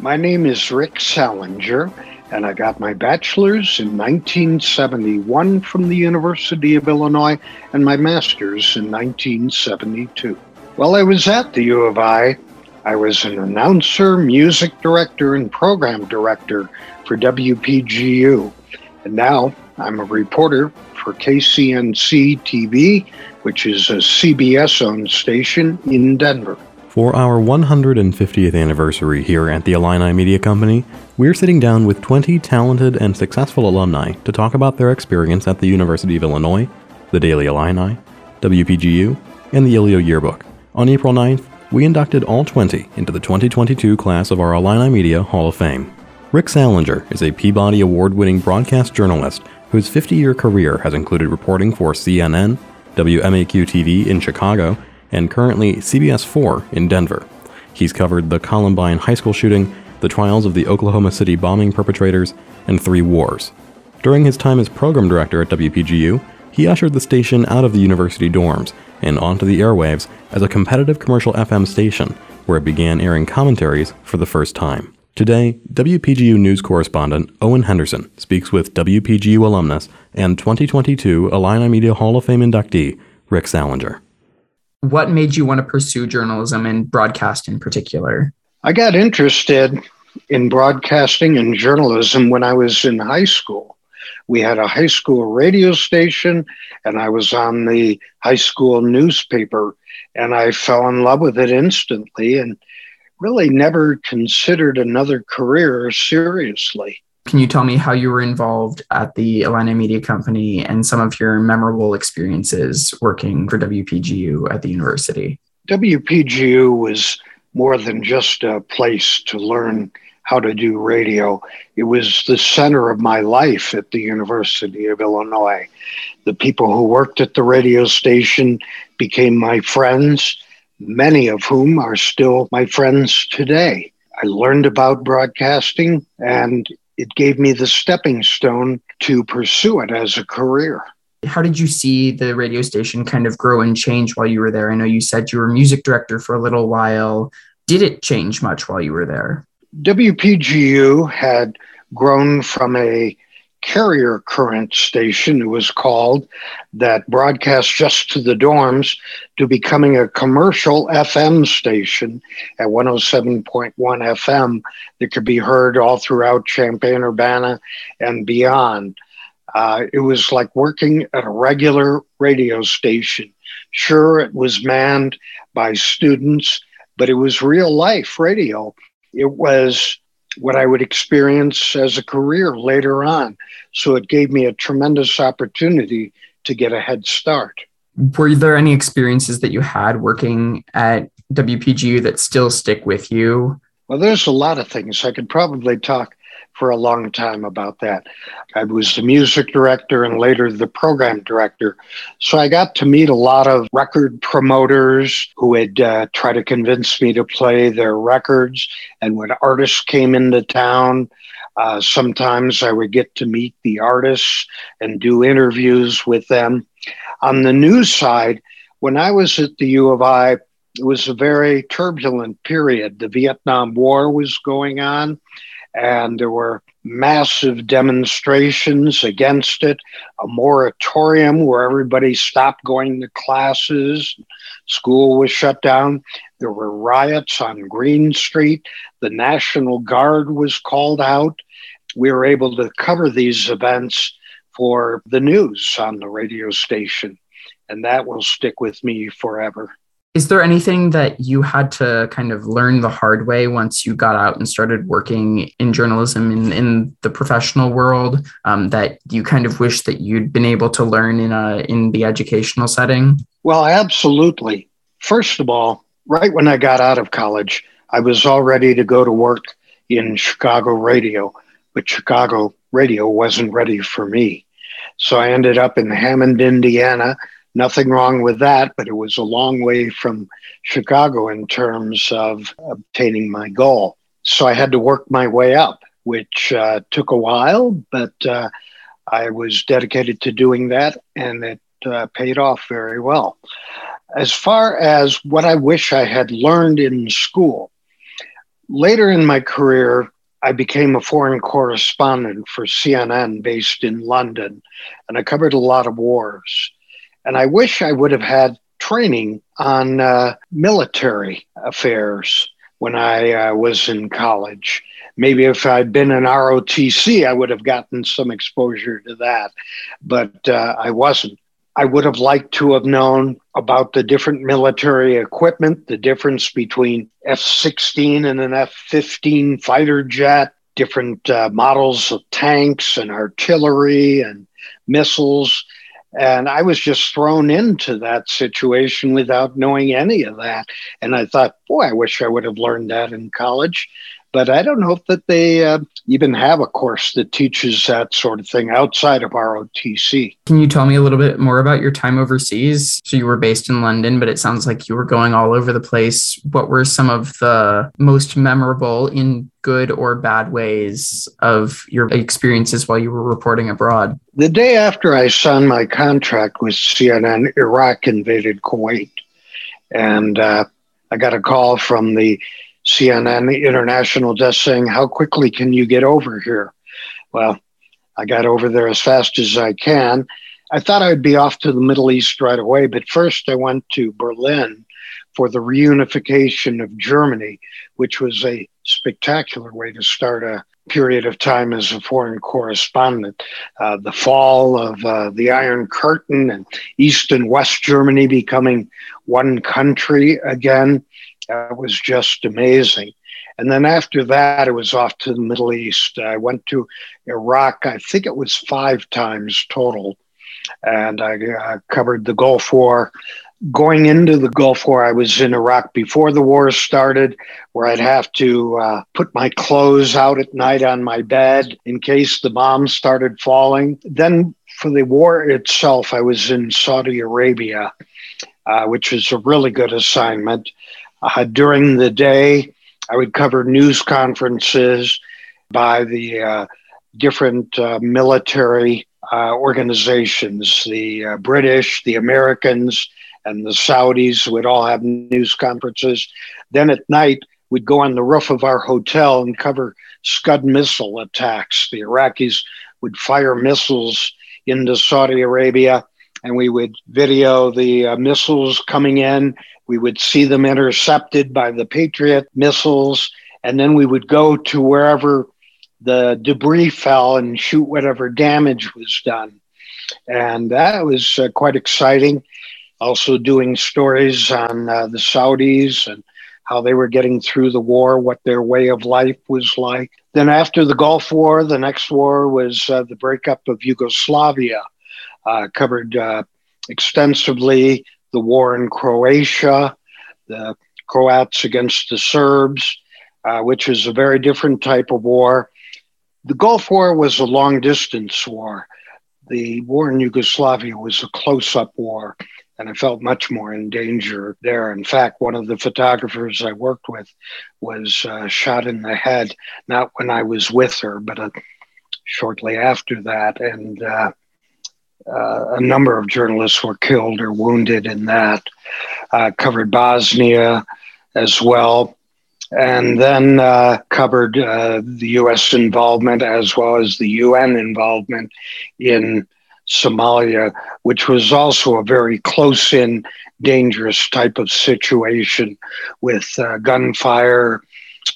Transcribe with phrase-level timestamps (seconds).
[0.00, 1.92] My name is Rick Sallinger,
[2.32, 7.38] and I got my bachelor's in 1971 from the University of Illinois
[7.74, 10.34] and my master's in 1972.
[10.76, 12.38] While I was at the U of I,
[12.86, 16.70] I was an announcer, music director, and program director
[17.04, 18.50] for WPGU.
[19.04, 23.06] And now I'm a reporter for KCNC TV,
[23.42, 26.56] which is a CBS owned station in Denver.
[26.90, 30.84] For our 150th anniversary here at the Illini Media Company,
[31.16, 35.60] we're sitting down with 20 talented and successful alumni to talk about their experience at
[35.60, 36.68] the University of Illinois,
[37.12, 37.96] the Daily Illini,
[38.40, 39.16] WPGU,
[39.52, 40.44] and the Illio Yearbook.
[40.74, 45.22] On April 9th, we inducted all 20 into the 2022 class of our Illini Media
[45.22, 45.94] Hall of Fame.
[46.32, 51.28] Rick Sallinger is a Peabody Award winning broadcast journalist whose 50 year career has included
[51.28, 52.58] reporting for CNN,
[52.96, 54.76] WMAQ TV in Chicago,
[55.12, 57.26] and currently CBS 4 in Denver.
[57.72, 62.34] He's covered the Columbine high school shooting, the trials of the Oklahoma City bombing perpetrators,
[62.66, 63.52] and three wars.
[64.02, 67.78] During his time as program director at WPGU, he ushered the station out of the
[67.78, 72.08] university dorms and onto the airwaves as a competitive commercial FM station,
[72.46, 74.94] where it began airing commentaries for the first time.
[75.14, 82.16] Today, WPGU news correspondent Owen Henderson speaks with WPGU alumnus and 2022 Illini Media Hall
[82.16, 84.00] of Fame inductee Rick Sallinger.
[84.80, 88.32] What made you want to pursue journalism and broadcast in particular?
[88.64, 89.78] I got interested
[90.30, 93.76] in broadcasting and journalism when I was in high school.
[94.26, 96.46] We had a high school radio station,
[96.84, 99.76] and I was on the high school newspaper,
[100.14, 102.56] and I fell in love with it instantly and
[103.18, 107.02] really never considered another career seriously.
[107.30, 110.98] Can you tell me how you were involved at the Illini Media Company and some
[110.98, 115.38] of your memorable experiences working for WPGU at the university?
[115.68, 117.22] WPGU was
[117.54, 119.92] more than just a place to learn
[120.24, 121.40] how to do radio.
[121.76, 125.68] It was the center of my life at the University of Illinois.
[126.24, 128.58] The people who worked at the radio station
[128.98, 130.36] became my friends,
[130.80, 133.92] many of whom are still my friends today.
[134.20, 136.66] I learned about broadcasting and
[137.00, 140.82] it gave me the stepping stone to pursue it as a career.
[141.24, 144.50] How did you see the radio station kind of grow and change while you were
[144.50, 144.70] there?
[144.70, 147.32] I know you said you were music director for a little while.
[147.66, 149.46] Did it change much while you were there?
[149.82, 151.56] WPGU had
[151.94, 153.16] grown from a
[153.62, 156.26] carrier current station, it was called,
[156.72, 158.96] that broadcast just to the dorms,
[159.38, 162.22] to becoming a commercial FM station
[162.58, 164.62] at 107.1 FM
[164.98, 167.60] that could be heard all throughout Champaign Urbana
[168.00, 168.96] and beyond.
[169.54, 173.32] Uh, it was like working at a regular radio station.
[173.72, 175.18] Sure, it was manned
[175.54, 176.60] by students,
[176.96, 178.74] but it was real life radio.
[179.12, 179.98] It was
[180.38, 183.36] what I would experience as a career later on.
[183.72, 186.12] So it gave me a tremendous opportunity
[186.44, 187.60] to get a head start.
[188.16, 193.60] Were there any experiences that you had working at WPGU that still stick with you?
[193.88, 195.04] Well, there's a lot of things.
[195.04, 196.14] I could probably talk
[196.54, 198.06] for a long time about that.
[198.54, 201.76] I was the music director and later the program director.
[202.18, 206.44] So I got to meet a lot of record promoters who would uh, try to
[206.44, 208.68] convince me to play their records.
[209.00, 211.10] And when artists came into town,
[211.56, 214.46] uh, sometimes I would get to meet the artists
[214.80, 216.66] and do interviews with them.
[217.22, 218.40] On the news side,
[218.80, 220.32] when I was at the U of I,
[220.78, 222.98] it was a very turbulent period.
[222.98, 225.20] The Vietnam War was going on
[225.74, 229.78] and there were massive demonstrations against it,
[230.22, 234.16] a moratorium where everybody stopped going to classes,
[234.66, 236.02] school was shut down.
[236.38, 238.66] There were riots on Green Street,
[239.00, 241.38] the National Guard was called out.
[241.96, 244.16] We were able to cover these events
[244.56, 247.18] for the news on the radio station,
[247.68, 249.74] and that will stick with me forever.
[250.12, 253.94] Is there anything that you had to kind of learn the hard way once you
[253.94, 259.22] got out and started working in journalism in, in the professional world um, that you
[259.22, 263.20] kind of wish that you'd been able to learn in a in the educational setting?
[263.44, 264.68] Well, absolutely.
[264.98, 268.82] First of all, right when I got out of college, I was all ready to
[268.82, 269.44] go to work
[269.88, 271.32] in Chicago radio,
[271.72, 274.44] but Chicago radio wasn't ready for me.
[274.96, 277.16] So I ended up in Hammond, Indiana
[277.54, 280.28] Nothing wrong with that, but it was a long way from
[280.62, 283.96] Chicago in terms of obtaining my goal.
[284.22, 288.50] So I had to work my way up, which uh, took a while, but uh,
[289.10, 293.38] I was dedicated to doing that and it uh, paid off very well.
[294.16, 297.70] As far as what I wish I had learned in school,
[298.72, 300.12] Later in my career,
[300.44, 304.62] I became a foreign correspondent for CNN based in London,
[305.08, 306.70] and I covered a lot of wars.
[307.24, 313.54] And I wish I would have had training on uh, military affairs when I uh,
[313.54, 314.82] was in college.
[315.16, 319.52] Maybe if I'd been in ROTC, I would have gotten some exposure to that,
[320.02, 321.38] but uh, I wasn't.
[321.76, 327.10] I would have liked to have known about the different military equipment, the difference between
[327.24, 334.20] F 16 and an F 15 fighter jet, different uh, models of tanks and artillery
[334.22, 334.46] and
[334.88, 335.64] missiles.
[336.18, 340.66] And I was just thrown into that situation without knowing any of that.
[341.00, 343.88] And I thought, boy, I wish I would have learned that in college
[344.32, 348.40] but I don't know that they uh, even have a course that teaches that sort
[348.40, 350.36] of thing outside of ROTC.
[350.46, 353.00] Can you tell me a little bit more about your time overseas?
[353.04, 355.72] So you were based in London, but it sounds like you were going all over
[355.72, 356.40] the place.
[356.50, 362.88] What were some of the most memorable in good or bad ways of your experiences
[362.88, 364.18] while you were reporting abroad?
[364.34, 369.10] The day after I signed my contract with CNN, Iraq invaded Kuwait.
[369.92, 370.64] And uh,
[371.10, 372.40] I got a call from the
[372.86, 376.72] CNN International desk saying, How quickly can you get over here?
[377.32, 377.58] Well,
[378.16, 380.26] I got over there as fast as I can.
[380.72, 383.88] I thought I'd be off to the Middle East right away, but first I went
[383.90, 384.84] to Berlin
[385.34, 387.58] for the reunification of Germany,
[387.96, 393.42] which was a spectacular way to start a period of time as a foreign correspondent.
[393.78, 396.66] Uh, the fall of uh, the Iron Curtain and
[396.98, 398.90] East and West Germany becoming
[399.26, 401.04] one country again.
[401.50, 403.12] That was just amazing.
[403.58, 406.18] And then after that, it was off to the Middle East.
[406.18, 406.86] I went to
[407.26, 410.16] Iraq, I think it was five times total.
[410.84, 413.10] And I covered the Gulf War.
[413.72, 417.36] Going into the Gulf War, I was in Iraq before the war started,
[417.72, 422.00] where I'd have to uh, put my clothes out at night on my bed in
[422.00, 423.98] case the bombs started falling.
[424.04, 427.92] Then, for the war itself, I was in Saudi Arabia,
[428.64, 430.70] uh, which was a really good assignment.
[431.22, 432.72] Uh, during the day,
[433.10, 435.20] I would cover news conferences
[435.70, 436.66] by the uh,
[437.16, 440.84] different uh, military uh, organizations.
[440.84, 443.08] The uh, British, the Americans,
[443.44, 446.28] and the Saudis would all have news conferences.
[446.70, 447.40] Then at night,
[447.70, 451.88] we'd go on the roof of our hotel and cover Scud missile attacks.
[451.90, 452.62] The Iraqis
[453.00, 454.32] would fire missiles
[454.66, 456.04] into Saudi Arabia,
[456.42, 459.54] and we would video the uh, missiles coming in
[459.90, 463.28] we would see them intercepted by the Patriot missiles,
[463.64, 465.48] and then we would go to wherever
[466.00, 469.60] the debris fell and shoot whatever damage was done.
[470.28, 472.44] And that was uh, quite exciting.
[473.00, 476.22] Also, doing stories on uh, the Saudis and
[476.62, 480.12] how they were getting through the war, what their way of life was like.
[480.34, 484.82] Then, after the Gulf War, the next war was uh, the breakup of Yugoslavia.
[485.46, 486.42] Uh, covered uh,
[486.88, 489.96] extensively the war in Croatia,
[490.48, 490.74] the
[491.08, 492.98] Croats against the Serbs,
[493.44, 495.70] uh, which is a very different type of war.
[496.44, 498.86] The Gulf War was a long distance war.
[499.48, 502.36] The war in Yugoslavia was a close up war,
[502.78, 504.92] and I felt much more in danger there.
[504.92, 507.28] In fact, one of the photographers I worked with
[507.80, 509.54] was uh, shot in the head,
[509.88, 511.50] not when I was with her, but uh,
[512.24, 513.60] shortly after that.
[513.60, 514.32] And uh,
[515.26, 518.62] uh, a number of journalists were killed or wounded in that.
[519.32, 520.84] Uh, covered Bosnia
[521.34, 522.16] as well,
[522.72, 525.72] and then uh, covered uh, the U.S.
[525.72, 528.50] involvement as well as the UN involvement
[528.98, 529.46] in
[529.88, 530.72] Somalia,
[531.02, 533.24] which was also a very close in,
[533.62, 535.76] dangerous type of situation
[536.20, 537.82] with uh, gunfire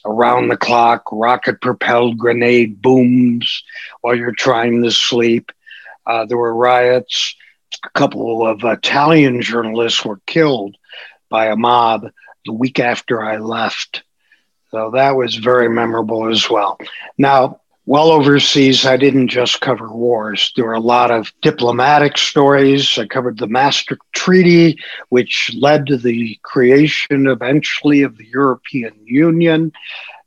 [0.04, 3.62] around the clock, rocket propelled grenade booms
[4.00, 5.52] while you're trying to sleep.
[6.06, 7.34] Uh, there were riots.
[7.84, 10.76] A couple of Italian journalists were killed
[11.28, 12.08] by a mob
[12.46, 14.02] the week after I left.
[14.70, 16.78] So that was very memorable as well.
[17.18, 20.52] Now, while overseas, I didn't just cover wars.
[20.56, 22.96] There were a lot of diplomatic stories.
[22.98, 24.78] I covered the Maastricht Treaty,
[25.10, 29.72] which led to the creation eventually of the European Union.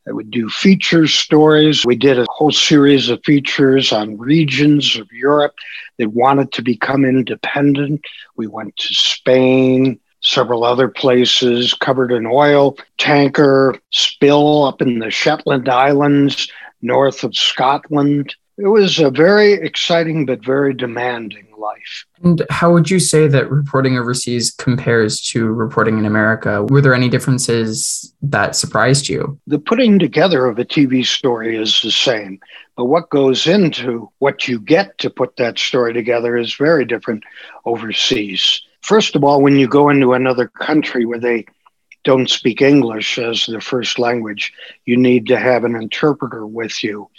[0.07, 1.85] I would do feature stories.
[1.85, 5.55] We did a whole series of features on regions of Europe
[5.97, 8.01] that wanted to become independent.
[8.37, 15.11] We went to Spain, several other places, covered an oil tanker spill up in the
[15.11, 16.49] Shetland Islands
[16.81, 18.33] north of Scotland.
[18.59, 22.05] It was a very exciting but very demanding life.
[22.23, 26.63] And how would you say that reporting overseas compares to reporting in America?
[26.63, 29.39] Were there any differences that surprised you?
[29.45, 32.39] The putting together of a TV story is the same,
[32.75, 37.23] but what goes into what you get to put that story together is very different
[37.65, 38.63] overseas.
[38.81, 41.45] First of all, when you go into another country where they
[42.03, 44.51] don't speak English as their first language,
[44.85, 47.09] you need to have an interpreter with you.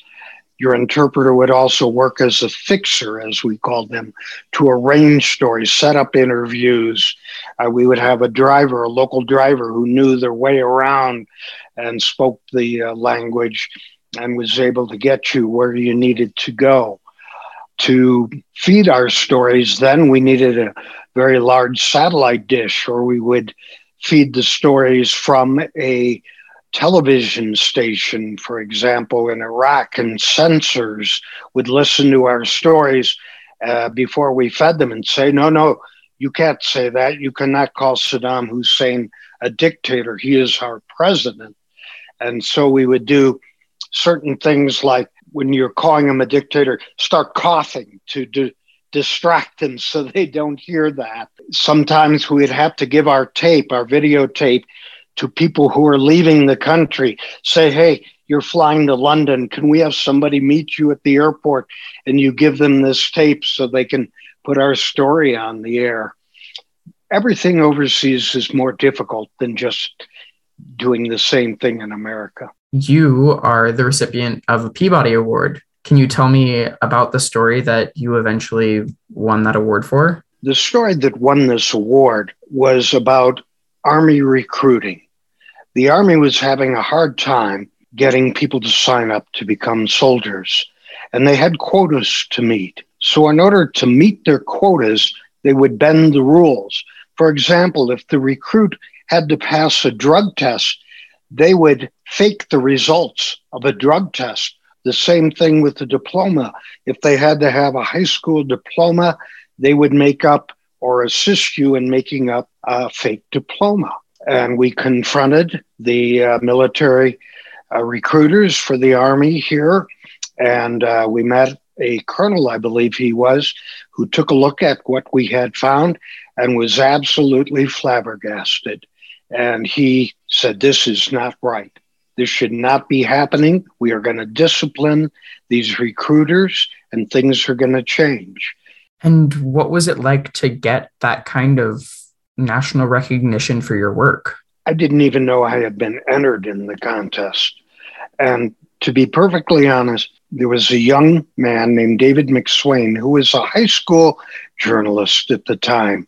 [0.59, 4.13] Your interpreter would also work as a fixer, as we called them,
[4.53, 7.17] to arrange stories, set up interviews.
[7.59, 11.29] Uh, we would have a driver, a local driver who knew their way around
[11.77, 13.71] and spoke the uh, language
[14.19, 17.01] and was able to get you where you needed to go.
[17.83, 20.75] To feed our stories, then we needed a
[21.15, 23.55] very large satellite dish, or we would
[24.03, 26.23] feed the stories from a
[26.73, 31.21] television station, for example, in Iraq, and censors
[31.55, 33.17] would listen to our stories
[33.65, 35.79] uh, before we fed them and say, no, no,
[36.19, 37.19] you can't say that.
[37.19, 39.11] You cannot call Saddam Hussein
[39.41, 40.17] a dictator.
[40.17, 41.57] He is our president.
[42.21, 43.41] And so we would do
[43.93, 48.51] certain things like when you're calling him a dictator, start coughing to do,
[48.93, 51.29] distract them so they don't hear that.
[51.51, 54.65] Sometimes we'd have to give our tape, our videotape,
[55.19, 57.19] to people who are leaving the country.
[57.43, 59.49] Say, hey, you're flying to London.
[59.49, 61.67] Can we have somebody meet you at the airport?
[62.07, 64.13] And you give them this tape so they can
[64.45, 66.15] put our story on the air.
[67.11, 70.07] Everything overseas is more difficult than just
[70.77, 72.51] doing the same thing in America.
[72.73, 75.63] You are the recipient of a Peabody Award.
[75.85, 80.23] Can you tell me about the story that you eventually won that award for?
[80.43, 83.41] The story that won this award was about
[83.85, 85.08] Army recruiting
[85.79, 90.67] the Army was having a hard time getting people to sign up to become soldiers,
[91.13, 92.83] and they had quotas to meet.
[93.01, 96.83] So, in order to meet their quotas, they would bend the rules.
[97.15, 100.83] For example, if the recruit had to pass a drug test,
[101.31, 104.57] they would fake the results of a drug test.
[104.85, 106.55] The same thing with the diploma.
[106.87, 109.17] If they had to have a high school diploma,
[109.61, 113.93] they would make up or assist you in making up a fake diploma
[114.27, 117.19] and we confronted the uh, military
[117.75, 119.87] uh, recruiters for the Army here.
[120.39, 123.55] And uh, we met a colonel, I believe he was,
[123.91, 125.99] who took a look at what we had found
[126.37, 128.85] and was absolutely flabbergasted.
[129.31, 131.73] And he said, This is not right.
[132.17, 133.65] This should not be happening.
[133.79, 135.11] We are going to discipline
[135.49, 138.55] these recruiters and things are going to change.
[139.03, 141.89] And what was it like to get that kind of
[142.39, 144.37] national recognition for your work?
[144.67, 147.61] I didn't even know I had been entered in the contest.
[148.19, 153.35] And to be perfectly honest, there was a young man named David McSwane who was
[153.35, 154.21] a high school
[154.59, 156.07] journalist at the time.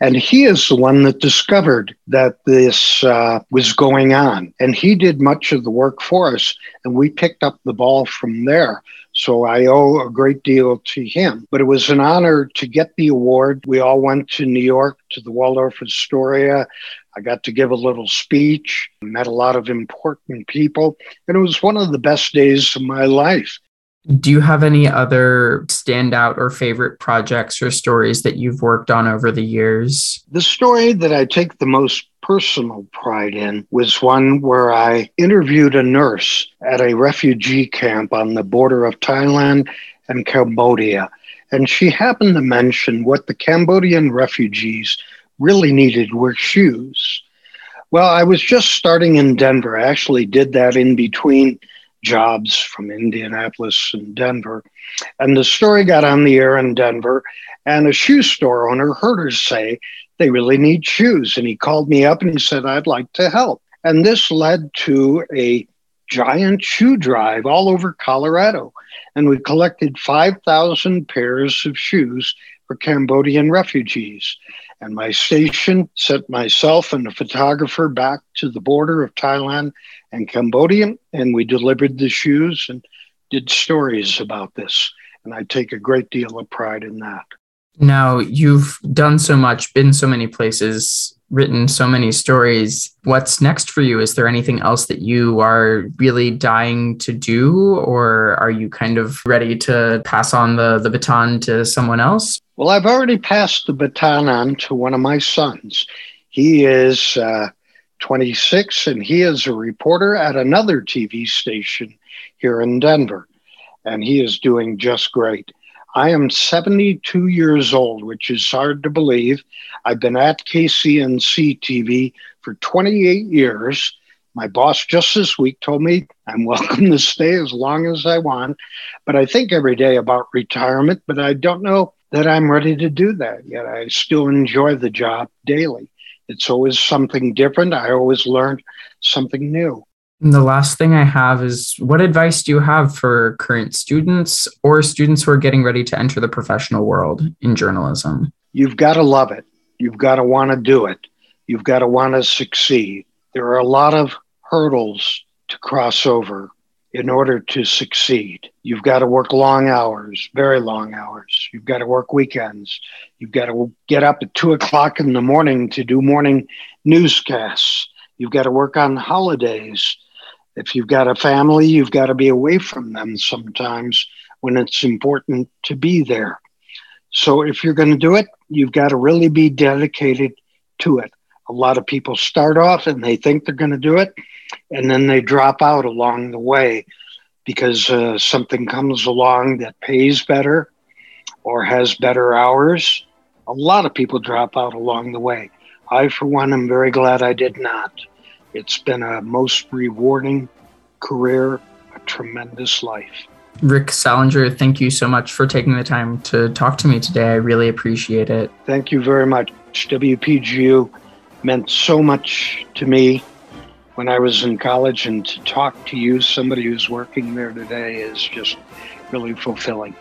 [0.00, 4.52] And he is the one that discovered that this uh, was going on.
[4.60, 6.54] And he did much of the work for us.
[6.84, 8.82] And we picked up the ball from there.
[9.16, 11.48] So I owe a great deal to him.
[11.50, 13.64] But it was an honor to get the award.
[13.66, 16.66] We all went to New York to the Waldorf Astoria.
[17.16, 21.40] I got to give a little speech, met a lot of important people, and it
[21.40, 23.58] was one of the best days of my life.
[24.20, 29.08] Do you have any other standout or favorite projects or stories that you've worked on
[29.08, 30.22] over the years?
[30.30, 35.74] The story that I take the most personal pride in was one where I interviewed
[35.74, 39.68] a nurse at a refugee camp on the border of Thailand
[40.08, 41.10] and Cambodia.
[41.50, 44.96] And she happened to mention what the Cambodian refugees
[45.40, 47.22] really needed were shoes.
[47.90, 49.76] Well, I was just starting in Denver.
[49.76, 51.58] I actually did that in between
[52.02, 54.62] jobs from Indianapolis and Denver.
[55.18, 57.22] And the story got on the air in Denver,
[57.64, 59.78] and a shoe store owner heard her say
[60.18, 61.36] they really need shoes.
[61.36, 63.62] And he called me up and he said, I'd like to help.
[63.84, 65.66] And this led to a
[66.08, 68.72] giant shoe drive all over Colorado.
[69.14, 72.34] And we collected 5,000 pairs of shoes
[72.66, 74.36] for Cambodian refugees.
[74.80, 79.72] And my station sent myself and a photographer back to the border of Thailand
[80.12, 82.84] and Cambodia, and we delivered the shoes and
[83.30, 84.92] did stories about this.
[85.24, 87.24] And I take a great deal of pride in that.
[87.78, 92.94] Now, you've done so much, been so many places, written so many stories.
[93.04, 94.00] What's next for you?
[94.00, 98.96] Is there anything else that you are really dying to do, or are you kind
[98.96, 102.40] of ready to pass on the, the baton to someone else?
[102.56, 105.86] Well, I've already passed the baton on to one of my sons.
[106.30, 107.48] He is uh,
[108.00, 111.94] 26 and he is a reporter at another TV station
[112.38, 113.26] here in Denver.
[113.84, 115.52] and he is doing just great.
[115.96, 119.42] I am 72 years old, which is hard to believe.
[119.86, 122.12] I've been at KCNC TV
[122.42, 123.96] for 28 years.
[124.34, 128.18] My boss just this week told me I'm welcome to stay as long as I
[128.18, 128.58] want.
[129.06, 132.90] But I think every day about retirement, but I don't know that I'm ready to
[132.90, 133.64] do that yet.
[133.64, 135.90] I still enjoy the job daily.
[136.28, 137.72] It's always something different.
[137.72, 138.60] I always learn
[139.00, 139.85] something new.
[140.20, 144.48] And the last thing I have is what advice do you have for current students
[144.62, 148.32] or students who are getting ready to enter the professional world in journalism?
[148.52, 149.44] You've got to love it.
[149.78, 150.98] You've got to want to do it.
[151.46, 153.04] You've got to want to succeed.
[153.34, 156.50] There are a lot of hurdles to cross over
[156.94, 158.48] in order to succeed.
[158.62, 161.50] You've got to work long hours, very long hours.
[161.52, 162.80] You've got to work weekends.
[163.18, 166.48] You've got to get up at two o'clock in the morning to do morning
[166.86, 167.90] newscasts.
[168.16, 169.98] You've got to work on holidays.
[170.56, 174.06] If you've got a family, you've got to be away from them sometimes
[174.40, 176.40] when it's important to be there.
[177.10, 180.32] So if you're going to do it, you've got to really be dedicated
[180.80, 181.12] to it.
[181.48, 184.14] A lot of people start off and they think they're going to do it
[184.70, 186.86] and then they drop out along the way
[187.44, 190.70] because uh, something comes along that pays better
[191.42, 193.06] or has better hours.
[193.46, 195.50] A lot of people drop out along the way.
[195.90, 197.92] I, for one, am very glad I did not.
[198.56, 200.48] It's been a most rewarding
[201.00, 201.60] career,
[201.94, 203.26] a tremendous life.
[203.60, 207.28] Rick Sallinger, thank you so much for taking the time to talk to me today.
[207.28, 208.50] I really appreciate it.
[208.64, 209.52] Thank you very much.
[209.74, 210.88] WPGU
[211.42, 213.22] meant so much to me
[213.96, 217.96] when I was in college, and to talk to you, somebody who's working there today,
[217.96, 218.56] is just
[219.10, 219.94] really fulfilling.